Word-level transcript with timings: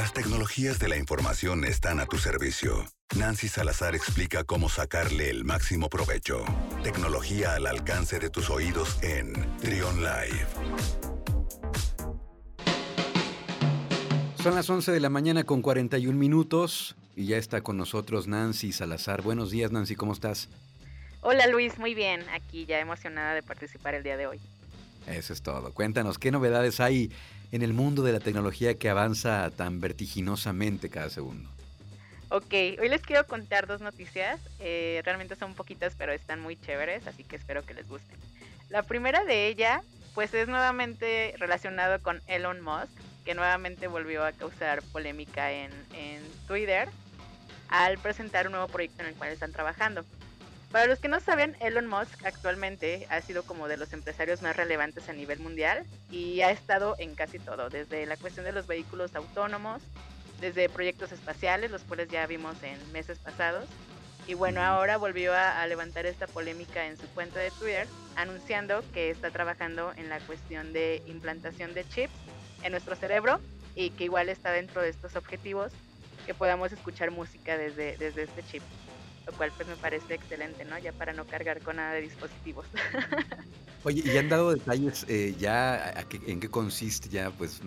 Las 0.00 0.14
tecnologías 0.14 0.78
de 0.78 0.88
la 0.88 0.96
información 0.96 1.62
están 1.66 2.00
a 2.00 2.06
tu 2.06 2.16
servicio. 2.16 2.86
Nancy 3.18 3.48
Salazar 3.48 3.94
explica 3.94 4.44
cómo 4.44 4.70
sacarle 4.70 5.28
el 5.28 5.44
máximo 5.44 5.90
provecho. 5.90 6.42
Tecnología 6.82 7.52
al 7.52 7.66
alcance 7.66 8.18
de 8.18 8.30
tus 8.30 8.48
oídos 8.48 8.96
en 9.02 9.34
Trion 9.58 9.96
Live. 9.96 10.46
Son 14.42 14.54
las 14.54 14.70
11 14.70 14.90
de 14.90 15.00
la 15.00 15.10
mañana 15.10 15.44
con 15.44 15.60
41 15.60 16.18
minutos 16.18 16.96
y 17.14 17.26
ya 17.26 17.36
está 17.36 17.60
con 17.60 17.76
nosotros 17.76 18.26
Nancy 18.26 18.72
Salazar. 18.72 19.20
Buenos 19.20 19.50
días 19.50 19.70
Nancy, 19.70 19.96
¿cómo 19.96 20.14
estás? 20.14 20.48
Hola 21.20 21.46
Luis, 21.48 21.78
muy 21.78 21.94
bien. 21.94 22.22
Aquí 22.32 22.64
ya 22.64 22.80
emocionada 22.80 23.34
de 23.34 23.42
participar 23.42 23.94
el 23.94 24.02
día 24.02 24.16
de 24.16 24.28
hoy. 24.28 24.40
Eso 25.06 25.34
es 25.34 25.42
todo. 25.42 25.74
Cuéntanos, 25.74 26.18
¿qué 26.18 26.30
novedades 26.30 26.80
hay 26.80 27.10
en 27.52 27.62
el 27.62 27.72
mundo 27.72 28.02
de 28.02 28.12
la 28.12 28.20
tecnología 28.20 28.74
que 28.74 28.88
avanza 28.88 29.50
tan 29.50 29.80
vertiginosamente 29.80 30.88
cada 30.88 31.10
segundo? 31.10 31.48
Ok, 32.28 32.52
hoy 32.80 32.88
les 32.88 33.02
quiero 33.02 33.26
contar 33.26 33.66
dos 33.66 33.80
noticias. 33.80 34.40
Eh, 34.60 35.02
realmente 35.04 35.34
son 35.34 35.54
poquitas, 35.54 35.94
pero 35.98 36.12
están 36.12 36.40
muy 36.40 36.56
chéveres, 36.56 37.06
así 37.08 37.24
que 37.24 37.36
espero 37.36 37.64
que 37.66 37.74
les 37.74 37.88
gusten. 37.88 38.16
La 38.68 38.84
primera 38.84 39.24
de 39.24 39.48
ella, 39.48 39.82
pues 40.14 40.32
es 40.34 40.46
nuevamente 40.46 41.34
relacionado 41.38 42.00
con 42.00 42.22
Elon 42.28 42.60
Musk, 42.60 42.92
que 43.24 43.34
nuevamente 43.34 43.88
volvió 43.88 44.24
a 44.24 44.32
causar 44.32 44.80
polémica 44.92 45.50
en, 45.50 45.72
en 45.92 46.22
Twitter 46.46 46.88
al 47.68 47.98
presentar 47.98 48.46
un 48.46 48.52
nuevo 48.52 48.68
proyecto 48.68 49.02
en 49.02 49.08
el 49.08 49.14
cual 49.14 49.30
están 49.30 49.52
trabajando. 49.52 50.04
Para 50.70 50.86
los 50.86 51.00
que 51.00 51.08
no 51.08 51.18
saben, 51.18 51.56
Elon 51.60 51.88
Musk 51.88 52.24
actualmente 52.24 53.08
ha 53.10 53.20
sido 53.22 53.42
como 53.42 53.66
de 53.66 53.76
los 53.76 53.92
empresarios 53.92 54.40
más 54.40 54.56
relevantes 54.56 55.08
a 55.08 55.12
nivel 55.12 55.40
mundial 55.40 55.84
y 56.12 56.42
ha 56.42 56.52
estado 56.52 56.94
en 56.98 57.16
casi 57.16 57.40
todo, 57.40 57.70
desde 57.70 58.06
la 58.06 58.16
cuestión 58.16 58.44
de 58.44 58.52
los 58.52 58.68
vehículos 58.68 59.16
autónomos, 59.16 59.82
desde 60.40 60.68
proyectos 60.68 61.10
espaciales, 61.10 61.72
los 61.72 61.82
cuales 61.82 62.08
ya 62.08 62.24
vimos 62.28 62.54
en 62.62 62.92
meses 62.92 63.18
pasados. 63.18 63.68
Y 64.28 64.34
bueno, 64.34 64.62
ahora 64.62 64.96
volvió 64.96 65.34
a, 65.34 65.66
levantar 65.66 66.06
esta 66.06 66.28
polémica 66.28 66.86
en 66.86 66.96
su 66.96 67.08
cuenta 67.08 67.40
de 67.40 67.50
Twitter, 67.50 67.88
anunciando 68.14 68.84
que 68.92 69.10
está 69.10 69.32
trabajando 69.32 69.92
en 69.96 70.08
la 70.08 70.20
cuestión 70.20 70.72
de 70.72 71.02
implantación 71.06 71.74
de 71.74 71.88
chips 71.88 72.14
en 72.62 72.70
nuestro 72.70 72.94
cerebro 72.94 73.40
y 73.74 73.90
que 73.90 74.04
igual 74.04 74.28
está 74.28 74.52
dentro 74.52 74.82
de 74.82 74.90
estos 74.90 75.16
objetivos 75.16 75.72
que 76.26 76.34
podamos 76.34 76.70
escuchar 76.70 77.10
música 77.10 77.58
desde, 77.58 77.96
desde 77.96 78.22
este 78.22 78.44
chip 78.44 78.62
lo 79.30 79.36
cual 79.36 79.52
pues 79.56 79.68
me 79.68 79.76
parece 79.76 80.14
excelente, 80.14 80.64
¿no? 80.64 80.78
Ya 80.78 80.92
para 80.92 81.12
no 81.12 81.24
cargar 81.24 81.60
con 81.60 81.76
nada 81.76 81.94
de 81.94 82.02
dispositivos. 82.02 82.66
Oye, 83.84 84.02
¿y 84.04 84.18
han 84.18 84.28
dado 84.28 84.52
detalles 84.52 85.06
eh, 85.08 85.34
ya 85.38 86.04
en 86.26 86.40
qué 86.40 86.50
consiste 86.50 87.08
ya 87.08 87.30
pues 87.30 87.60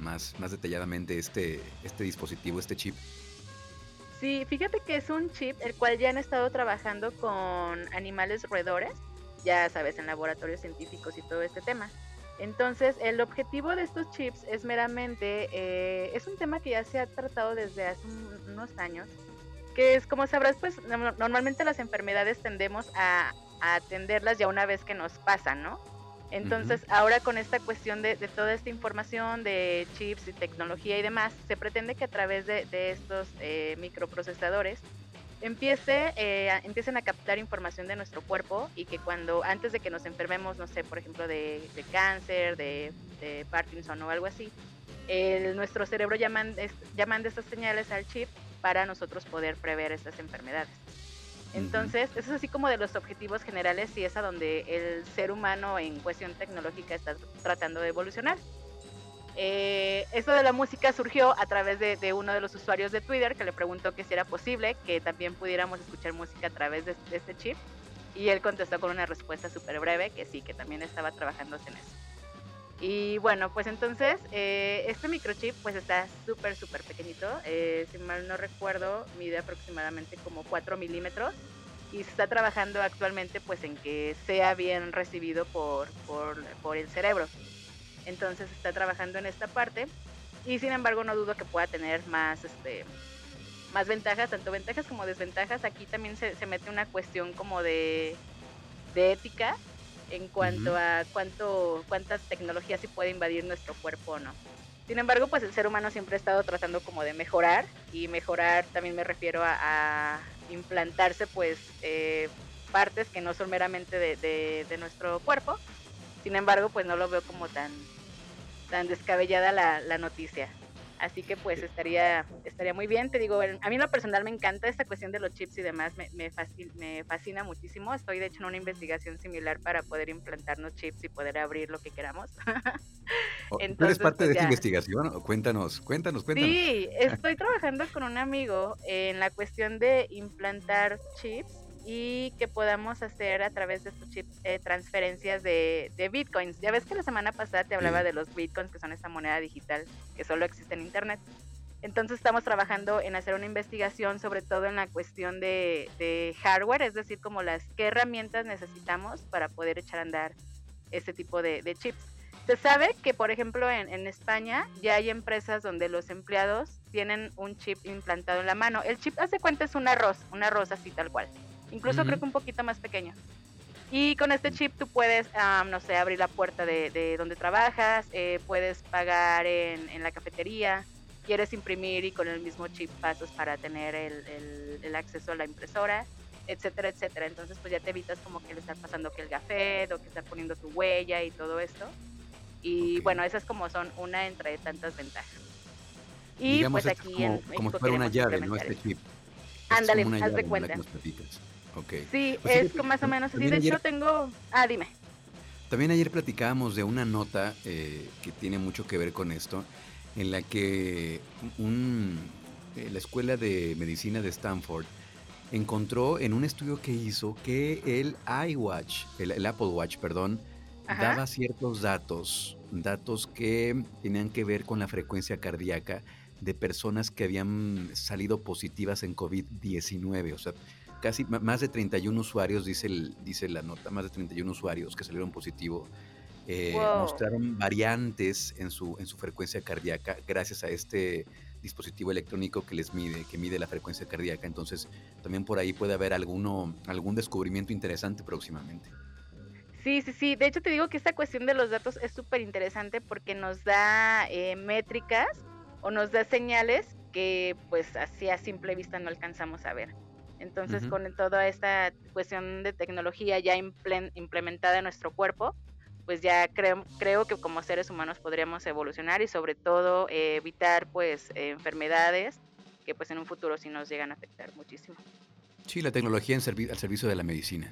más, 0.00 0.34
más 0.38 0.50
detalladamente 0.50 1.18
este, 1.18 1.60
este 1.84 2.04
dispositivo, 2.04 2.58
este 2.58 2.74
chip? 2.74 2.94
Sí, 4.18 4.44
fíjate 4.48 4.80
que 4.80 4.96
es 4.96 5.10
un 5.10 5.30
chip 5.30 5.56
el 5.60 5.74
cual 5.74 5.98
ya 5.98 6.10
han 6.10 6.18
estado 6.18 6.50
trabajando 6.50 7.12
con 7.12 7.94
animales 7.94 8.42
roedores, 8.48 8.92
ya 9.44 9.68
sabes, 9.68 9.98
en 9.98 10.06
laboratorios 10.06 10.60
científicos 10.60 11.16
y 11.18 11.22
todo 11.22 11.42
este 11.42 11.60
tema. 11.60 11.90
Entonces, 12.40 12.96
el 13.00 13.20
objetivo 13.20 13.76
de 13.76 13.82
estos 13.82 14.10
chips 14.12 14.44
es 14.50 14.64
meramente, 14.64 15.48
eh, 15.52 16.12
es 16.14 16.26
un 16.26 16.36
tema 16.36 16.60
que 16.60 16.70
ya 16.70 16.84
se 16.84 16.98
ha 16.98 17.06
tratado 17.06 17.54
desde 17.54 17.86
hace 17.86 18.06
unos 18.48 18.76
años, 18.78 19.08
que 19.78 19.94
es 19.94 20.08
como 20.08 20.26
sabrás, 20.26 20.56
pues 20.58 20.74
normalmente 21.18 21.62
las 21.62 21.78
enfermedades 21.78 22.40
tendemos 22.40 22.90
a, 22.96 23.32
atenderlas 23.60 24.36
ya 24.36 24.48
una 24.48 24.66
vez 24.66 24.82
que 24.82 24.92
nos 24.92 25.12
pasan, 25.18 25.62
¿no? 25.62 25.78
Entonces, 26.32 26.80
ahora 26.88 27.20
con 27.20 27.38
esta 27.38 27.60
cuestión 27.60 28.02
de, 28.02 28.16
toda 28.16 28.54
esta 28.54 28.70
información 28.70 29.44
de 29.44 29.86
chips 29.96 30.26
y 30.26 30.32
tecnología 30.32 30.98
y 30.98 31.02
demás, 31.02 31.32
se 31.46 31.56
pretende 31.56 31.94
que 31.94 32.02
a 32.02 32.08
través 32.08 32.44
de, 32.44 32.90
estos 32.90 33.28
eh, 33.38 33.76
microprocesadores 33.78 34.80
empiece, 35.42 36.12
eh, 36.16 36.50
empiecen 36.64 36.96
a 36.96 37.02
captar 37.02 37.38
información 37.38 37.86
de 37.86 37.94
nuestro 37.94 38.20
cuerpo 38.22 38.68
y 38.74 38.84
que 38.84 38.98
cuando, 38.98 39.44
antes 39.44 39.70
de 39.70 39.78
que 39.78 39.90
nos 39.90 40.06
enfermemos, 40.06 40.56
no 40.56 40.66
sé, 40.66 40.82
por 40.82 40.98
ejemplo, 40.98 41.28
de, 41.28 41.62
cáncer, 41.92 42.56
de, 42.56 42.92
Parkinson 43.48 44.02
o 44.02 44.10
algo 44.10 44.26
así, 44.26 44.50
nuestro 45.54 45.86
cerebro 45.86 46.16
llaman, 46.16 46.54
llaman 46.96 47.22
de 47.22 47.30
estas 47.30 47.44
señales 47.46 47.90
al 47.90 48.06
chip 48.06 48.28
para 48.60 48.86
nosotros 48.86 49.24
poder 49.24 49.56
prever 49.56 49.92
estas 49.92 50.18
enfermedades. 50.18 50.68
Entonces, 51.54 52.10
eso 52.10 52.30
es 52.30 52.36
así 52.36 52.48
como 52.48 52.68
de 52.68 52.76
los 52.76 52.94
objetivos 52.94 53.42
generales 53.42 53.96
y 53.96 54.04
es 54.04 54.16
a 54.16 54.22
donde 54.22 54.64
el 54.68 55.06
ser 55.06 55.32
humano 55.32 55.78
en 55.78 55.98
cuestión 56.00 56.34
tecnológica 56.34 56.94
está 56.94 57.16
tratando 57.42 57.80
de 57.80 57.88
evolucionar. 57.88 58.36
Eh, 59.36 60.04
esto 60.12 60.32
de 60.32 60.42
la 60.42 60.52
música 60.52 60.92
surgió 60.92 61.38
a 61.38 61.46
través 61.46 61.78
de, 61.78 62.12
uno 62.12 62.34
de 62.34 62.40
los 62.40 62.54
usuarios 62.54 62.92
de 62.92 63.00
Twitter 63.00 63.36
que 63.36 63.44
le 63.44 63.52
preguntó 63.52 63.94
que 63.94 64.02
si 64.02 64.12
era 64.12 64.24
posible 64.24 64.76
que 64.84 65.00
también 65.00 65.32
pudiéramos 65.34 65.80
escuchar 65.80 66.12
música 66.12 66.48
a 66.48 66.50
través 66.50 66.84
de, 66.84 66.96
de 67.08 67.16
este 67.16 67.36
chip. 67.36 67.56
Y 68.14 68.30
él 68.30 68.40
contestó 68.40 68.80
con 68.80 68.90
una 68.90 69.06
respuesta 69.06 69.48
súper 69.48 69.78
breve 69.80 70.10
que 70.10 70.26
sí, 70.26 70.42
que 70.42 70.52
también 70.52 70.82
estaba 70.82 71.12
trabajando 71.12 71.56
en 71.56 71.74
eso. 71.74 72.07
Y 72.80 73.18
bueno, 73.18 73.50
pues 73.50 73.66
entonces 73.66 74.20
eh, 74.30 74.84
este 74.86 75.08
microchip 75.08 75.54
pues 75.62 75.74
está 75.74 76.06
súper, 76.26 76.54
súper 76.54 76.82
pequeñito. 76.84 77.26
Eh, 77.44 77.86
si 77.90 77.98
mal 77.98 78.28
no 78.28 78.36
recuerdo, 78.36 79.04
mide 79.18 79.38
aproximadamente 79.38 80.16
como 80.18 80.44
4 80.44 80.76
milímetros. 80.76 81.34
Y 81.90 82.04
se 82.04 82.10
está 82.10 82.26
trabajando 82.26 82.82
actualmente 82.82 83.40
pues 83.40 83.64
en 83.64 83.76
que 83.76 84.14
sea 84.26 84.54
bien 84.54 84.92
recibido 84.92 85.44
por, 85.46 85.88
por, 86.62 86.76
el 86.76 86.88
cerebro. 86.88 87.26
Entonces 88.04 88.50
está 88.52 88.72
trabajando 88.72 89.18
en 89.18 89.26
esta 89.26 89.48
parte. 89.48 89.86
Y 90.46 90.60
sin 90.60 90.70
embargo 90.70 91.02
no 91.02 91.16
dudo 91.16 91.34
que 91.34 91.44
pueda 91.44 91.66
tener 91.66 92.06
más, 92.06 92.44
este, 92.44 92.84
más 93.72 93.88
ventajas, 93.88 94.30
tanto 94.30 94.52
ventajas 94.52 94.86
como 94.86 95.04
desventajas. 95.04 95.64
Aquí 95.64 95.84
también 95.86 96.16
se, 96.16 96.36
se 96.36 96.46
mete 96.46 96.70
una 96.70 96.86
cuestión 96.86 97.32
como 97.32 97.62
de, 97.62 98.14
de 98.94 99.12
ética 99.12 99.56
en 100.10 100.28
cuanto 100.28 100.76
a 100.76 101.04
cuánto, 101.12 101.84
cuántas 101.88 102.22
tecnologías 102.22 102.80
se 102.80 102.88
puede 102.88 103.10
invadir 103.10 103.44
nuestro 103.44 103.74
cuerpo 103.74 104.12
o 104.12 104.18
no. 104.18 104.32
Sin 104.86 104.98
embargo, 104.98 105.26
pues 105.26 105.42
el 105.42 105.52
ser 105.52 105.66
humano 105.66 105.90
siempre 105.90 106.14
ha 106.14 106.16
estado 106.16 106.42
tratando 106.44 106.80
como 106.80 107.04
de 107.04 107.12
mejorar 107.12 107.66
y 107.92 108.08
mejorar 108.08 108.64
también 108.72 108.96
me 108.96 109.04
refiero 109.04 109.42
a, 109.44 110.18
implantarse 110.50 111.26
pues 111.26 111.58
eh, 111.82 112.30
partes 112.72 113.08
que 113.10 113.20
no 113.20 113.34
son 113.34 113.50
meramente 113.50 113.98
de, 113.98 114.76
nuestro 114.78 115.20
cuerpo. 115.20 115.58
Sin 116.22 116.36
embargo, 116.36 116.70
pues 116.70 116.86
no 116.86 116.96
lo 116.96 117.08
veo 117.08 117.20
como 117.20 117.48
tan, 117.48 117.70
tan 118.70 118.88
descabellada 118.88 119.52
la, 119.52 119.80
la 119.80 119.98
noticia. 119.98 120.48
Así 120.98 121.22
que 121.22 121.36
pues 121.36 121.62
estaría, 121.62 122.26
estaría 122.44 122.74
muy 122.74 122.86
bien. 122.86 123.10
Te 123.10 123.18
digo, 123.18 123.40
a 123.40 123.68
mí 123.68 123.74
en 123.74 123.80
lo 123.80 123.90
personal 123.90 124.24
me 124.24 124.30
encanta 124.30 124.68
esta 124.68 124.84
cuestión 124.84 125.12
de 125.12 125.20
los 125.20 125.32
chips 125.32 125.58
y 125.58 125.62
demás, 125.62 125.96
me, 125.96 126.10
me, 126.12 126.30
fascina, 127.04 127.44
muchísimo. 127.44 127.94
Estoy 127.94 128.18
de 128.18 128.26
hecho 128.26 128.40
en 128.40 128.46
una 128.46 128.56
investigación 128.56 129.18
similar 129.18 129.60
para 129.60 129.82
poder 129.82 130.08
implantarnos 130.08 130.74
chips 130.74 131.04
y 131.04 131.08
poder 131.08 131.38
abrir 131.38 131.70
lo 131.70 131.78
que 131.78 131.90
queramos. 131.90 132.30
Entonces, 133.60 133.96
eres 133.96 133.98
parte 133.98 134.24
de 134.24 134.28
pues, 134.28 134.36
esta 134.36 134.44
investigación? 134.44 135.20
Cuéntanos, 135.22 135.80
cuéntanos, 135.80 136.24
cuéntanos. 136.24 136.50
Sí, 136.50 136.88
estoy 136.98 137.36
trabajando 137.36 137.84
con 137.92 138.02
un 138.02 138.18
amigo 138.18 138.76
en 138.86 139.20
la 139.20 139.30
cuestión 139.30 139.78
de 139.78 140.06
implantar 140.10 140.98
chips 141.20 141.67
y 141.90 142.32
que 142.32 142.48
podamos 142.48 143.02
hacer 143.02 143.42
a 143.42 143.48
través 143.48 143.82
de 143.82 143.88
estos 143.88 144.10
chips 144.10 144.40
eh, 144.44 144.58
transferencias 144.58 145.42
de, 145.42 146.10
bitcoins. 146.12 146.60
Ya 146.60 146.70
ves 146.70 146.84
que 146.84 146.94
la 146.94 147.02
semana 147.02 147.32
pasada 147.32 147.64
te 147.64 147.74
hablaba 147.74 148.02
de 148.02 148.12
los 148.12 148.34
bitcoins, 148.34 148.70
que 148.70 148.78
son 148.78 148.92
esta 148.92 149.08
moneda 149.08 149.40
digital 149.40 149.86
que 150.14 150.22
solo 150.22 150.44
existe 150.44 150.74
en 150.74 150.82
Internet. 150.82 151.18
Entonces 151.80 152.18
estamos 152.18 152.44
trabajando 152.44 153.00
en 153.00 153.16
hacer 153.16 153.34
una 153.34 153.46
investigación 153.46 154.18
sobre 154.18 154.42
todo 154.42 154.66
en 154.66 154.76
la 154.76 154.86
cuestión 154.86 155.40
de, 155.40 156.36
hardware, 156.42 156.82
es 156.82 156.92
decir, 156.92 157.20
como 157.20 157.42
las 157.42 157.64
qué 157.74 157.86
herramientas 157.86 158.44
necesitamos 158.44 159.22
para 159.22 159.48
poder 159.48 159.78
echar 159.78 160.00
a 160.00 160.02
andar 160.02 160.34
este 160.90 161.14
tipo 161.14 161.40
de, 161.40 161.74
chips. 161.80 162.04
Se 162.46 162.58
sabe 162.58 162.94
que, 163.02 163.14
por 163.14 163.30
ejemplo, 163.30 163.70
en, 163.70 163.88
en, 163.88 164.06
España 164.06 164.68
ya 164.82 164.96
hay 164.96 165.08
empresas 165.08 165.62
donde 165.62 165.88
los 165.88 166.10
empleados 166.10 166.80
tienen 166.90 167.30
un 167.36 167.56
chip 167.56 167.78
implantado 167.84 168.40
en 168.40 168.46
la 168.46 168.54
mano. 168.54 168.82
El 168.82 168.98
chip, 168.98 169.18
hace 169.18 169.38
cuenta, 169.38 169.64
es 169.64 169.74
un 169.74 169.88
arroz, 169.88 170.18
un 170.32 170.42
arroz 170.42 170.70
así 170.70 170.90
tal 170.90 171.10
cual 171.10 171.28
incluso 171.70 172.04
creo 172.04 172.18
que 172.18 172.24
un 172.24 172.32
poquito 172.32 172.62
más 172.64 172.78
pequeño. 172.78 173.14
Y 173.90 174.16
con 174.16 174.32
este 174.32 174.52
chip 174.52 174.72
tú 174.78 174.86
puedes, 174.86 175.28
no 175.66 175.80
sé, 175.80 175.96
abrir 175.96 176.18
la 176.18 176.28
puerta 176.28 176.66
de, 176.66 177.16
donde 177.16 177.36
trabajas, 177.36 178.06
eh, 178.12 178.38
puedes 178.46 178.82
pagar 178.82 179.46
en, 179.46 180.02
la 180.02 180.10
cafetería, 180.10 180.84
quieres 181.24 181.52
imprimir 181.52 182.04
y 182.04 182.12
con 182.12 182.28
el 182.28 182.40
mismo 182.40 182.68
chip 182.68 182.90
pasas 183.00 183.30
para 183.30 183.56
tener 183.56 183.94
el, 183.94 184.94
acceso 184.94 185.32
a 185.32 185.36
la 185.36 185.44
impresora, 185.46 186.04
etcétera, 186.46 186.88
etcétera. 186.88 187.26
Entonces 187.26 187.56
pues 187.60 187.72
ya 187.72 187.80
te 187.80 187.90
evitas 187.90 188.18
como 188.18 188.46
que 188.46 188.52
le 188.52 188.60
estás 188.60 188.78
pasando 188.78 189.10
que 189.10 189.22
el 189.22 189.28
café 189.28 189.88
o 189.92 189.98
que 189.98 190.08
estás 190.08 190.24
poniendo 190.24 190.54
tu 190.56 190.68
huella 190.68 191.22
y 191.22 191.30
todo 191.30 191.58
esto. 191.58 191.86
Y 192.60 193.00
bueno, 193.00 193.22
esas 193.22 193.44
como 193.44 193.70
son 193.70 193.90
una 193.96 194.26
entre 194.26 194.58
tantas 194.58 194.96
ventajas. 194.96 195.40
Y 196.40 196.64
pues 196.64 196.86
aquí 196.86 197.14
como, 197.14 197.40
como 197.54 197.70
si 197.70 197.78
fuera 197.78 197.94
una 197.94 198.08
llave, 198.08 198.40
¿no? 198.40 198.54
Este 198.56 198.76
chip. 198.76 198.98
Ándale, 199.70 200.04
haz 200.22 200.34
de 200.34 200.44
cuenta. 200.44 200.74
Sí, 202.10 202.38
pues 202.42 202.74
es 202.74 202.84
más 202.84 203.02
o 203.02 203.08
menos 203.08 203.34
así. 203.34 203.46
De 203.46 203.56
hecho, 203.56 203.78
tengo. 203.78 204.30
Ah, 204.50 204.66
dime. 204.66 204.88
También 205.68 205.90
ayer 205.90 206.10
platicábamos 206.10 206.74
de 206.74 206.82
una 206.82 207.04
nota 207.04 207.54
eh, 207.64 208.08
que 208.22 208.32
tiene 208.32 208.58
mucho 208.58 208.86
que 208.86 208.96
ver 208.96 209.12
con 209.12 209.32
esto, 209.32 209.64
en 210.16 210.30
la 210.30 210.40
que 210.40 211.20
un, 211.58 212.18
eh, 212.76 212.88
la 212.90 212.98
Escuela 212.98 213.36
de 213.36 213.76
Medicina 213.78 214.22
de 214.22 214.30
Stanford 214.30 214.86
encontró 215.52 216.18
en 216.18 216.32
un 216.32 216.44
estudio 216.44 216.80
que 216.80 216.92
hizo 216.92 217.36
que 217.44 217.82
el 217.86 218.16
iWatch, 218.50 219.04
el, 219.18 219.44
Apple 219.44 219.66
Watch, 219.66 219.98
perdón, 219.98 220.40
daba 220.86 221.26
ciertos 221.26 221.82
datos, 221.82 222.56
datos 222.70 223.26
que 223.26 223.84
tenían 224.02 224.30
que 224.30 224.44
ver 224.44 224.64
con 224.64 224.78
la 224.78 224.88
frecuencia 224.88 225.38
cardíaca 225.38 226.02
de 226.40 226.54
personas 226.54 227.10
que 227.10 227.24
habían 227.24 227.90
salido 227.92 228.42
positivas 228.42 229.02
en 229.02 229.14
COVID-19. 229.14 230.34
O 230.34 230.38
sea, 230.38 230.54
casi 231.00 231.24
más 231.24 231.60
de 231.60 231.68
31 231.68 232.20
usuarios, 232.20 232.64
dice, 232.64 232.86
el, 232.86 233.16
dice 233.24 233.48
la 233.48 233.62
nota, 233.62 233.90
más 233.90 234.04
de 234.04 234.10
31 234.10 234.50
usuarios 234.50 234.96
que 234.96 235.04
salieron 235.04 235.30
positivos. 235.30 235.88
Eh, 236.50 236.72
mostraron 236.74 237.58
variantes 237.58 238.54
en 238.56 238.70
su, 238.70 238.96
en 238.98 239.06
su 239.06 239.18
frecuencia 239.18 239.60
cardíaca 239.60 240.16
gracias 240.26 240.64
a 240.64 240.68
este 240.68 241.26
dispositivo 241.60 242.10
electrónico 242.10 242.64
que 242.64 242.74
les 242.74 242.94
mide, 242.94 243.24
que 243.30 243.36
mide 243.36 243.58
la 243.58 243.66
frecuencia 243.66 244.06
cardíaca. 244.06 244.46
Entonces, 244.46 244.88
también 245.22 245.44
por 245.44 245.58
ahí 245.58 245.74
puede 245.74 245.92
haber 245.92 246.14
alguno, 246.14 246.74
algún 246.86 247.14
descubrimiento 247.14 247.72
interesante 247.72 248.22
próximamente. 248.24 248.88
Sí, 249.84 250.02
sí, 250.02 250.12
sí. 250.12 250.36
De 250.36 250.46
hecho, 250.46 250.62
te 250.62 250.70
digo 250.70 250.88
que 250.88 250.96
esta 250.96 251.14
cuestión 251.14 251.46
de 251.46 251.54
los 251.54 251.70
datos 251.70 251.98
es 251.98 252.12
súper 252.12 252.40
interesante 252.40 253.00
porque 253.00 253.34
nos 253.34 253.62
da 253.64 254.26
eh, 254.30 254.56
métricas 254.56 255.28
o 255.82 255.90
nos 255.90 256.12
da 256.12 256.24
señales 256.24 256.96
que 257.12 257.56
pues 257.70 257.94
así 257.96 258.28
a 258.28 258.38
simple 258.38 258.74
vista 258.74 258.98
no 258.98 259.08
alcanzamos 259.08 259.66
a 259.66 259.74
ver. 259.74 259.94
Entonces, 260.38 260.86
con 260.86 261.12
toda 261.14 261.48
esta 261.48 261.92
cuestión 262.12 262.62
de 262.62 262.72
tecnología 262.72 263.38
ya 263.38 263.56
implementada 263.56 264.78
en 264.78 264.84
nuestro 264.84 265.10
cuerpo, 265.12 265.54
pues 266.06 266.22
ya 266.22 266.48
creo, 266.48 266.86
creo 266.98 267.26
que 267.26 267.36
como 267.36 267.62
seres 267.62 267.90
humanos 267.90 268.18
podríamos 268.18 268.66
evolucionar 268.66 269.20
y 269.20 269.28
sobre 269.28 269.54
todo 269.54 270.08
eh, 270.08 270.36
evitar 270.36 270.88
pues 270.90 271.30
enfermedades 271.34 272.38
que 272.86 272.94
pues 272.94 273.10
en 273.10 273.18
un 273.18 273.26
futuro 273.26 273.58
sí 273.58 273.68
nos 273.68 273.88
llegan 273.88 274.10
a 274.10 274.14
afectar 274.14 274.54
muchísimo. 274.56 274.96
Sí, 275.66 275.82
la 275.82 275.90
tecnología 275.90 276.34
en 276.36 276.70
al 276.70 276.78
servicio 276.78 277.08
de 277.08 277.14
la 277.14 277.22
medicina. 277.22 277.70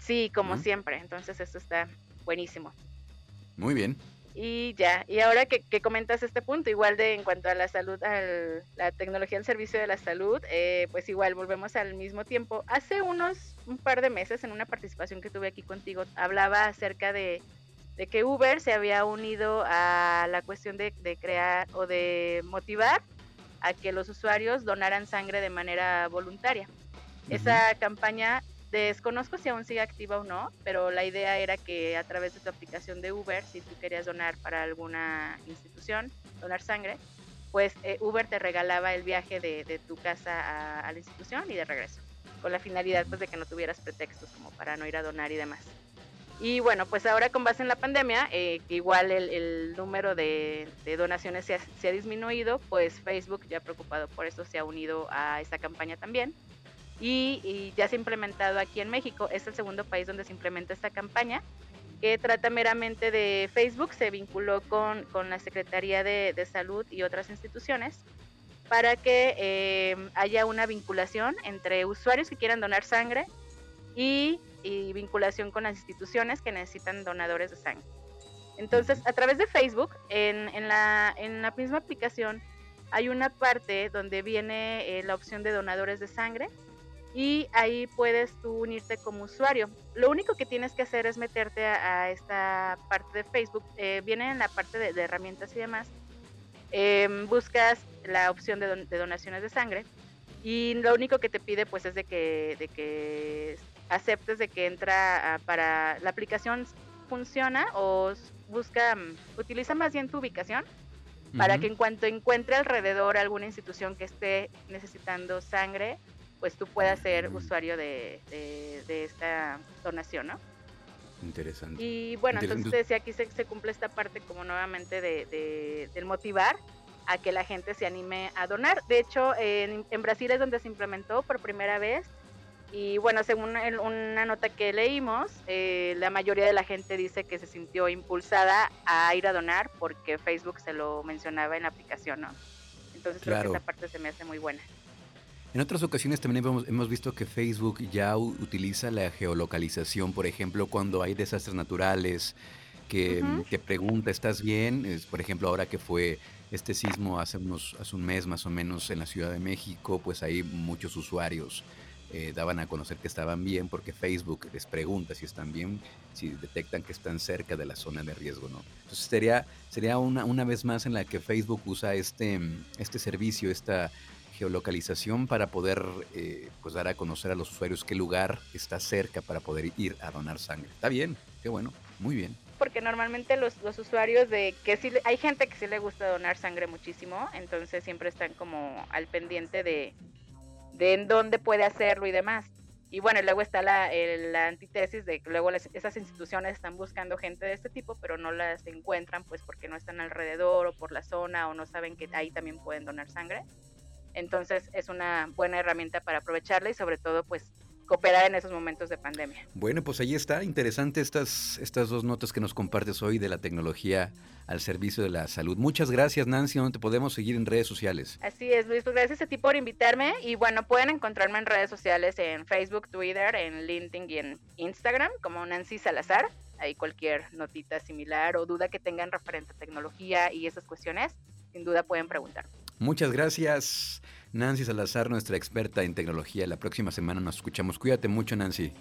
Sí, 0.00 0.30
como 0.34 0.56
siempre, 0.56 0.98
entonces 0.98 1.38
esto 1.40 1.58
está 1.58 1.88
buenísimo. 2.24 2.72
Muy 3.56 3.74
bien. 3.74 3.96
Y 4.38 4.74
ya, 4.74 5.02
y 5.08 5.20
ahora 5.20 5.46
que, 5.46 5.80
comentas 5.80 6.22
este 6.22 6.42
punto, 6.42 6.68
igual 6.68 6.98
de 6.98 7.14
en 7.14 7.24
cuanto 7.24 7.48
a 7.48 7.54
la 7.54 7.68
salud, 7.68 8.02
a 8.04 8.20
la 8.76 8.92
tecnología 8.92 9.38
al 9.38 9.46
servicio 9.46 9.80
de 9.80 9.86
la 9.86 9.96
salud, 9.96 10.42
eh, 10.50 10.88
pues 10.90 11.08
igual 11.08 11.34
volvemos 11.34 11.74
al 11.74 11.94
mismo 11.94 12.24
tiempo. 12.24 12.62
Hace 12.66 13.00
unos 13.00 13.56
un 13.66 13.78
par 13.78 14.02
de 14.02 14.10
meses, 14.10 14.44
en 14.44 14.52
una 14.52 14.66
participación 14.66 15.22
que 15.22 15.30
tuve 15.30 15.48
aquí 15.48 15.62
contigo, 15.62 16.04
hablaba 16.16 16.66
acerca 16.66 17.14
de 17.14 17.40
de 17.96 18.06
que 18.06 18.24
Uber 18.24 18.60
se 18.60 18.72
había 18.72 19.04
unido 19.04 19.64
a 19.66 20.26
la 20.30 20.42
cuestión 20.42 20.76
de, 20.76 20.92
crear 21.20 21.66
o 21.72 21.86
de 21.86 22.42
motivar 22.44 23.02
a 23.60 23.72
que 23.72 23.92
los 23.92 24.08
usuarios 24.08 24.64
donaran 24.64 25.06
sangre 25.06 25.40
de 25.40 25.50
manera 25.50 26.08
voluntaria. 26.08 26.68
Esa 27.30 27.74
campaña 27.78 28.42
desconozco 28.70 29.38
si 29.38 29.48
aún 29.48 29.64
sigue 29.64 29.80
activa 29.80 30.18
o 30.18 30.24
no, 30.24 30.50
pero 30.64 30.90
la 30.90 31.04
idea 31.04 31.38
era 31.38 31.56
que 31.56 31.96
a 31.96 32.04
través 32.04 32.34
de 32.34 32.40
tu 32.40 32.48
aplicación 32.48 33.00
de 33.00 33.12
Uber, 33.12 33.44
si 33.44 33.60
tú 33.60 33.78
querías 33.80 34.06
donar 34.06 34.36
para 34.38 34.62
alguna 34.62 35.38
institución, 35.46 36.10
donar 36.40 36.62
sangre, 36.62 36.96
pues 37.52 37.72
eh, 37.82 37.96
Uber 38.00 38.26
te 38.26 38.38
regalaba 38.38 38.94
el 38.94 39.02
viaje 39.02 39.40
de, 39.40 39.80
tu 39.86 39.96
casa 39.96 40.80
a, 40.80 40.92
la 40.92 40.98
institución 40.98 41.50
y 41.50 41.54
de 41.54 41.64
regreso, 41.64 42.00
con 42.42 42.52
la 42.52 42.58
finalidad 42.58 43.06
pues 43.08 43.20
de 43.20 43.28
que 43.28 43.36
no 43.36 43.46
tuvieras 43.46 43.80
pretextos 43.80 44.28
como 44.30 44.50
para 44.52 44.76
no 44.76 44.86
ir 44.86 44.96
a 44.96 45.02
donar 45.02 45.32
y 45.32 45.36
demás. 45.36 45.60
Y 46.38 46.60
bueno, 46.60 46.84
pues 46.84 47.06
ahora 47.06 47.30
con 47.30 47.44
base 47.44 47.62
en 47.62 47.68
la 47.68 47.76
pandemia, 47.76 48.28
eh, 48.30 48.60
igual 48.68 49.10
el, 49.10 49.74
número 49.74 50.14
de, 50.14 50.68
donaciones 50.98 51.46
se 51.46 51.54
ha, 51.54 51.92
disminuido, 51.92 52.58
pues 52.68 53.00
Facebook 53.00 53.46
ya 53.48 53.60
preocupado 53.60 54.06
por 54.08 54.26
eso 54.26 54.44
se 54.44 54.58
ha 54.58 54.64
unido 54.64 55.08
a 55.10 55.40
esta 55.40 55.58
campaña 55.58 55.96
también. 55.96 56.34
Y, 57.00 57.72
ya 57.76 57.88
se 57.88 57.96
ha 57.96 57.98
implementado 57.98 58.58
aquí 58.58 58.80
en 58.80 58.88
México, 58.88 59.28
es 59.30 59.46
el 59.46 59.54
segundo 59.54 59.84
país 59.84 60.06
donde 60.06 60.24
se 60.24 60.32
implementa 60.32 60.72
esta 60.72 60.90
campaña, 60.90 61.42
que 62.00 62.18
trata 62.18 62.50
meramente 62.50 63.10
de 63.10 63.50
Facebook, 63.52 63.92
se 63.92 64.10
vinculó 64.10 64.60
con, 64.62 65.04
con 65.04 65.30
la 65.30 65.38
Secretaría 65.38 66.04
de, 66.04 66.48
Salud 66.50 66.86
y 66.90 67.02
otras 67.02 67.30
instituciones 67.30 67.98
para 68.68 68.96
que 68.96 69.34
eh, 69.38 69.96
haya 70.14 70.44
una 70.44 70.66
vinculación 70.66 71.36
entre 71.44 71.84
usuarios 71.84 72.28
que 72.28 72.36
quieran 72.36 72.60
donar 72.60 72.82
sangre 72.82 73.26
y 73.94 74.40
y 74.66 74.92
vinculación 74.92 75.50
con 75.50 75.62
las 75.62 75.76
instituciones 75.76 76.42
que 76.42 76.52
necesitan 76.52 77.04
donadores 77.04 77.50
de 77.50 77.56
sangre. 77.56 77.84
Entonces, 78.58 79.00
a 79.06 79.12
través 79.12 79.38
de 79.38 79.46
Facebook, 79.46 79.90
en, 80.08 80.48
en, 80.48 80.68
la, 80.68 81.14
en 81.16 81.42
la 81.42 81.52
misma 81.52 81.78
aplicación, 81.78 82.42
hay 82.90 83.08
una 83.08 83.30
parte 83.30 83.90
donde 83.90 84.22
viene 84.22 84.98
eh, 84.98 85.02
la 85.02 85.14
opción 85.14 85.42
de 85.42 85.52
donadores 85.52 86.00
de 86.00 86.08
sangre 86.08 86.48
y 87.16 87.48
ahí 87.54 87.86
puedes 87.86 88.30
tú 88.42 88.52
unirte 88.58 88.98
como 88.98 89.24
usuario. 89.24 89.70
Lo 89.94 90.10
único 90.10 90.34
que 90.34 90.44
tienes 90.44 90.72
que 90.72 90.82
hacer 90.82 91.06
es 91.06 91.16
meterte 91.16 91.64
a, 91.64 92.10
esta 92.10 92.78
parte 92.90 93.16
de 93.16 93.24
Facebook, 93.24 93.64
eh, 93.78 94.02
viene 94.04 94.30
en 94.32 94.38
la 94.38 94.48
parte 94.48 94.78
de, 94.78 95.00
herramientas 95.00 95.56
y 95.56 95.60
demás, 95.60 95.88
em, 96.72 97.26
buscas 97.26 97.78
la 98.04 98.30
opción 98.30 98.60
de, 98.60 98.84
de, 98.84 98.98
donaciones 98.98 99.40
de 99.40 99.48
sangre 99.48 99.86
y 100.42 100.74
lo 100.74 100.92
único 100.92 101.18
que 101.18 101.30
te 101.30 101.40
pide 101.40 101.64
pues 101.64 101.86
es 101.86 101.94
de 101.94 102.04
que, 102.04 102.54
de 102.58 102.68
que 102.68 103.58
aceptes 103.88 104.36
de 104.36 104.48
que 104.48 104.66
entra 104.66 105.40
para 105.46 105.98
la 106.00 106.10
aplicación 106.10 106.66
funciona 107.08 107.64
o 107.72 108.12
busca, 108.50 108.94
mm, 108.94 109.38
utiliza 109.38 109.74
más 109.74 109.94
bien 109.94 110.10
tu 110.10 110.18
ubicación 110.18 110.66
para 111.34 111.58
que 111.58 111.66
en 111.66 111.76
cuanto 111.76 112.06
encuentre 112.06 112.56
alrededor 112.56 113.16
alguna 113.16 113.46
institución 113.46 113.96
que 113.96 114.04
esté 114.04 114.50
necesitando 114.68 115.40
sangre, 115.40 115.98
pues 116.40 116.56
tú 116.56 116.66
puedas 116.66 117.00
ser 117.00 117.28
usuario 117.34 117.76
de, 117.76 118.20
esta 118.88 119.58
donación, 119.82 120.28
¿no? 120.28 120.38
Interesante. 121.22 121.82
Y 121.82 122.16
bueno, 122.16 122.40
entonces 122.42 122.70
decía 122.70 122.98
aquí 122.98 123.12
se, 123.12 123.44
cumple 123.44 123.72
esta 123.72 123.88
parte 123.88 124.20
como 124.20 124.44
nuevamente 124.44 125.00
de, 125.00 125.88
del 125.94 126.04
motivar 126.04 126.56
a 127.06 127.18
que 127.18 127.32
la 127.32 127.44
gente 127.44 127.74
se 127.74 127.86
anime 127.86 128.32
a 128.34 128.46
donar. 128.46 128.82
De 128.88 128.98
hecho, 128.98 129.34
en, 129.38 129.86
en 129.90 130.02
Brasil 130.02 130.30
es 130.30 130.38
donde 130.38 130.58
se 130.58 130.68
implementó 130.68 131.22
por 131.22 131.40
primera 131.40 131.78
vez 131.78 132.06
y 132.72 132.98
bueno, 132.98 133.22
según 133.22 133.56
una 133.56 134.24
nota 134.26 134.48
que 134.48 134.72
leímos, 134.72 135.30
eh, 135.46 135.94
la 135.98 136.10
mayoría 136.10 136.44
de 136.44 136.52
la 136.52 136.64
gente 136.64 136.96
dice 136.96 137.24
que 137.24 137.38
se 137.38 137.46
sintió 137.46 137.88
impulsada 137.88 138.70
a 138.84 139.14
ir 139.14 139.26
a 139.26 139.32
donar 139.32 139.70
porque 139.78 140.18
Facebook 140.18 140.60
se 140.60 140.72
lo 140.72 141.02
mencionaba 141.04 141.56
en 141.56 141.62
la 141.62 141.68
aplicación, 141.68 142.22
¿no? 142.22 142.28
Entonces 142.94 143.22
creo 143.22 143.40
que 143.40 143.48
esa 143.48 143.60
parte 143.60 143.88
se 143.88 143.98
me 143.98 144.08
hace 144.08 144.24
muy 144.24 144.38
buena. 144.38 144.60
En 145.56 145.62
otras 145.62 145.82
ocasiones 145.82 146.20
también 146.20 146.44
hemos, 146.44 146.68
hemos, 146.68 146.86
visto 146.90 147.14
que 147.14 147.24
Facebook 147.24 147.78
ya 147.90 148.14
utiliza 148.18 148.90
la 148.90 149.10
geolocalización, 149.10 150.12
por 150.12 150.26
ejemplo, 150.26 150.66
cuando 150.66 151.02
hay 151.02 151.14
desastres 151.14 151.54
naturales, 151.54 152.34
que 152.90 153.24
te 153.48 153.58
pregunta, 153.58 154.10
¿estás 154.10 154.42
bien? 154.42 154.84
Es, 154.84 155.06
por 155.06 155.18
ejemplo, 155.18 155.48
ahora 155.48 155.64
que 155.64 155.78
fue 155.78 156.18
este 156.50 156.74
sismo 156.74 157.18
hace, 157.20 157.38
unos, 157.38 157.74
hace 157.80 157.96
un 157.96 158.04
mes 158.04 158.26
más 158.26 158.44
o 158.44 158.50
menos 158.50 158.90
en 158.90 158.98
la 158.98 159.06
Ciudad 159.06 159.32
de 159.32 159.40
México, 159.40 159.98
pues 159.98 160.22
hay 160.22 160.42
muchos 160.42 160.94
usuarios 160.94 161.64
eh, 162.12 162.32
daban 162.36 162.60
a 162.60 162.68
conocer 162.68 162.98
que 162.98 163.08
estaban 163.08 163.42
bien 163.42 163.68
porque 163.68 163.92
Facebook 163.92 164.48
les 164.52 164.64
pregunta 164.64 165.14
si 165.14 165.24
están 165.24 165.52
bien, 165.52 165.80
si 166.12 166.28
detectan 166.28 166.82
que 166.82 166.92
están 166.92 167.18
cerca 167.18 167.56
de 167.56 167.66
la 167.66 167.74
zona 167.74 168.04
de 168.04 168.14
riesgo, 168.14 168.48
¿no? 168.48 168.62
Entonces 168.82 169.06
sería, 169.06 169.44
sería 169.70 169.98
una, 169.98 170.24
una 170.24 170.44
vez 170.44 170.64
más 170.64 170.86
en 170.86 170.92
la 170.92 171.04
que 171.04 171.18
Facebook 171.18 171.62
usa 171.64 171.94
este, 171.94 172.38
este 172.78 173.00
servicio, 173.00 173.50
esta 173.50 173.90
geolocalización 174.36 175.26
para 175.26 175.48
poder 175.48 175.82
eh, 176.14 176.48
pues 176.62 176.74
dar 176.74 176.88
a 176.88 176.94
conocer 176.94 177.30
a 177.30 177.34
los 177.34 177.50
usuarios 177.50 177.84
qué 177.84 177.94
lugar 177.94 178.38
está 178.54 178.78
cerca 178.78 179.22
para 179.22 179.40
poder 179.40 179.72
ir 179.76 179.96
a 180.00 180.10
donar 180.10 180.38
sangre. 180.38 180.68
Está 180.70 180.88
bien, 180.88 181.16
qué 181.42 181.48
bueno, 181.48 181.72
muy 181.98 182.14
bien. 182.14 182.36
Porque 182.58 182.80
normalmente 182.80 183.36
los, 183.36 183.56
los 183.62 183.78
usuarios 183.78 184.30
de 184.30 184.54
que 184.64 184.76
sí, 184.76 184.92
hay 185.04 185.16
gente 185.16 185.46
que 185.46 185.56
sí 185.56 185.66
le 185.66 185.78
gusta 185.78 186.08
donar 186.08 186.36
sangre 186.36 186.66
muchísimo, 186.66 187.28
entonces 187.34 187.84
siempre 187.84 188.08
están 188.08 188.32
como 188.34 188.86
al 188.90 189.06
pendiente 189.06 189.62
de, 189.62 189.92
de 190.74 190.94
en 190.94 191.08
dónde 191.08 191.38
puede 191.38 191.64
hacerlo 191.64 192.06
y 192.06 192.12
demás. 192.12 192.46
Y 192.88 193.00
bueno, 193.00 193.20
luego 193.20 193.42
está 193.42 193.62
la, 193.62 193.90
la 194.32 194.46
antítesis 194.46 195.04
de 195.04 195.20
que 195.20 195.28
luego 195.28 195.50
esas 195.50 195.96
instituciones 195.96 196.52
están 196.52 196.76
buscando 196.76 197.18
gente 197.18 197.44
de 197.44 197.52
este 197.52 197.68
tipo, 197.68 197.96
pero 198.00 198.16
no 198.16 198.30
las 198.30 198.64
encuentran 198.66 199.24
pues 199.24 199.42
porque 199.42 199.68
no 199.68 199.76
están 199.76 200.00
alrededor 200.00 200.68
o 200.68 200.72
por 200.72 200.92
la 200.92 201.02
zona 201.02 201.48
o 201.48 201.54
no 201.54 201.66
saben 201.66 201.96
que 201.96 202.08
ahí 202.12 202.30
también 202.30 202.58
pueden 202.58 202.84
donar 202.84 203.10
sangre. 203.10 203.42
Entonces 204.16 204.70
es 204.72 204.88
una 204.88 205.30
buena 205.36 205.58
herramienta 205.58 206.00
para 206.00 206.18
aprovecharla 206.18 206.70
y 206.70 206.74
sobre 206.74 206.96
todo 206.96 207.22
pues 207.22 207.52
cooperar 207.86 208.26
en 208.26 208.34
esos 208.34 208.50
momentos 208.50 208.88
de 208.88 208.98
pandemia. 208.98 209.46
Bueno, 209.54 209.84
pues 209.84 210.00
ahí 210.00 210.14
está, 210.14 210.42
interesante 210.42 211.00
estas, 211.00 211.58
estas 211.58 211.88
dos 211.88 212.02
notas 212.02 212.32
que 212.32 212.40
nos 212.40 212.52
compartes 212.52 213.02
hoy 213.02 213.18
de 213.18 213.28
la 213.28 213.38
tecnología 213.38 214.12
al 214.46 214.60
servicio 214.60 215.02
de 215.02 215.10
la 215.10 215.28
salud. 215.28 215.56
Muchas 215.56 215.90
gracias, 215.90 216.26
Nancy, 216.26 216.58
donde 216.58 216.72
te 216.72 216.78
podemos 216.80 217.14
seguir 217.14 217.36
en 217.36 217.46
redes 217.46 217.66
sociales. 217.66 218.18
Así 218.22 218.52
es, 218.52 218.66
Luis, 218.66 218.82
pues 218.82 218.94
gracias 218.94 219.22
a 219.22 219.26
ti 219.26 219.38
por 219.38 219.54
invitarme 219.54 220.14
y 220.22 220.34
bueno, 220.34 220.66
pueden 220.66 220.90
encontrarme 220.90 221.38
en 221.38 221.46
redes 221.46 221.70
sociales 221.70 222.18
en 222.18 222.46
Facebook, 222.46 222.88
Twitter, 222.88 223.36
en 223.36 223.66
LinkedIn 223.66 224.10
y 224.10 224.18
en 224.18 224.40
Instagram 224.56 225.10
como 225.22 225.44
Nancy 225.46 225.78
Salazar. 225.78 226.28
Ahí 226.58 226.74
cualquier 226.74 227.32
notita 227.34 227.80
similar 227.80 228.36
o 228.38 228.46
duda 228.46 228.68
que 228.68 228.78
tengan 228.78 229.12
referente 229.12 229.52
a 229.52 229.58
tecnología 229.58 230.32
y 230.32 230.46
esas 230.46 230.64
cuestiones, 230.64 231.14
sin 231.52 231.64
duda 231.64 231.82
pueden 231.82 232.08
preguntar. 232.08 232.46
Muchas 232.78 233.10
gracias, 233.10 234.02
Nancy 234.32 234.64
Salazar, 234.64 235.08
nuestra 235.10 235.36
experta 235.36 235.82
en 235.82 235.94
tecnología. 235.94 236.46
La 236.46 236.58
próxima 236.58 236.90
semana 236.90 237.20
nos 237.20 237.36
escuchamos. 237.36 237.78
Cuídate 237.78 238.08
mucho, 238.08 238.36
Nancy. 238.36 238.72